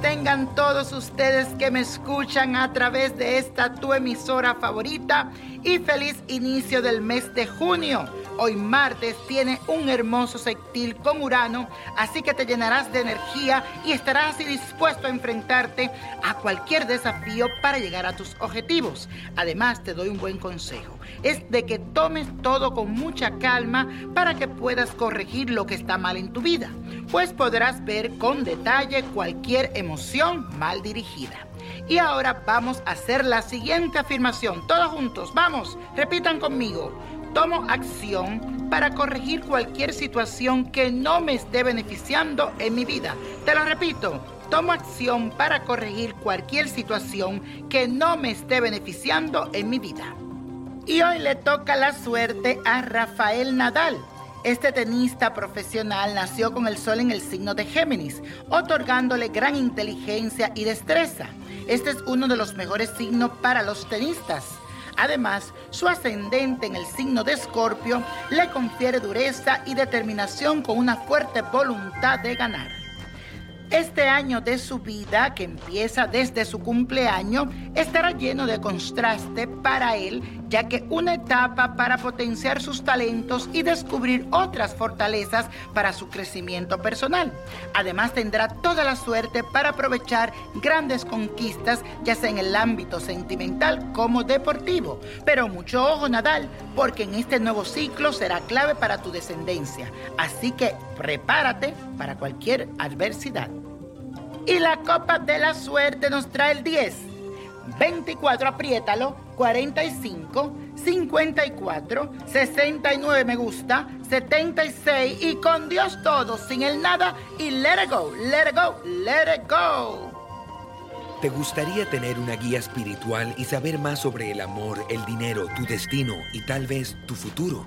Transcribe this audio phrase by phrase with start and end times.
[0.00, 5.32] Tengan todos ustedes que me escuchan a través de esta tu emisora favorita
[5.64, 8.08] y feliz inicio del mes de junio.
[8.38, 13.90] Hoy martes tiene un hermoso sextil con Urano, así que te llenarás de energía y
[13.90, 15.90] estarás dispuesto a enfrentarte
[16.22, 19.08] a cualquier desafío para llegar a tus objetivos.
[19.34, 20.96] Además, te doy un buen consejo.
[21.22, 25.98] Es de que tomes todo con mucha calma para que puedas corregir lo que está
[25.98, 26.70] mal en tu vida,
[27.10, 31.46] pues podrás ver con detalle cualquier emoción mal dirigida.
[31.88, 34.66] Y ahora vamos a hacer la siguiente afirmación.
[34.66, 36.92] Todos juntos, vamos, repitan conmigo.
[37.34, 43.14] Tomo acción para corregir cualquier situación que no me esté beneficiando en mi vida.
[43.44, 44.20] Te lo repito,
[44.50, 50.14] tomo acción para corregir cualquier situación que no me esté beneficiando en mi vida.
[50.86, 53.98] Y hoy le toca la suerte a Rafael Nadal.
[54.42, 60.50] Este tenista profesional nació con el sol en el signo de Géminis, otorgándole gran inteligencia
[60.54, 61.26] y destreza.
[61.68, 64.46] Este es uno de los mejores signos para los tenistas.
[64.96, 70.96] Además, su ascendente en el signo de Escorpio le confiere dureza y determinación con una
[70.96, 72.68] fuerte voluntad de ganar.
[73.70, 79.96] Este año de su vida, que empieza desde su cumpleaños, estará lleno de contraste para
[79.96, 86.08] él, ya que una etapa para potenciar sus talentos y descubrir otras fortalezas para su
[86.08, 87.32] crecimiento personal.
[87.74, 93.92] Además tendrá toda la suerte para aprovechar grandes conquistas, ya sea en el ámbito sentimental
[93.92, 95.00] como deportivo.
[95.24, 99.90] Pero mucho ojo Nadal, porque en este nuevo ciclo será clave para tu descendencia.
[100.18, 103.48] Así que prepárate para cualquier adversidad.
[104.46, 106.94] Y la copa de la suerte nos trae el 10,
[107.78, 117.14] 24, apriétalo, 45, 54, 69 me gusta, 76 y con Dios todo, sin el nada
[117.38, 120.10] y let it go, let it go, let it go.
[121.20, 125.66] ¿Te gustaría tener una guía espiritual y saber más sobre el amor, el dinero, tu
[125.66, 127.66] destino y tal vez tu futuro?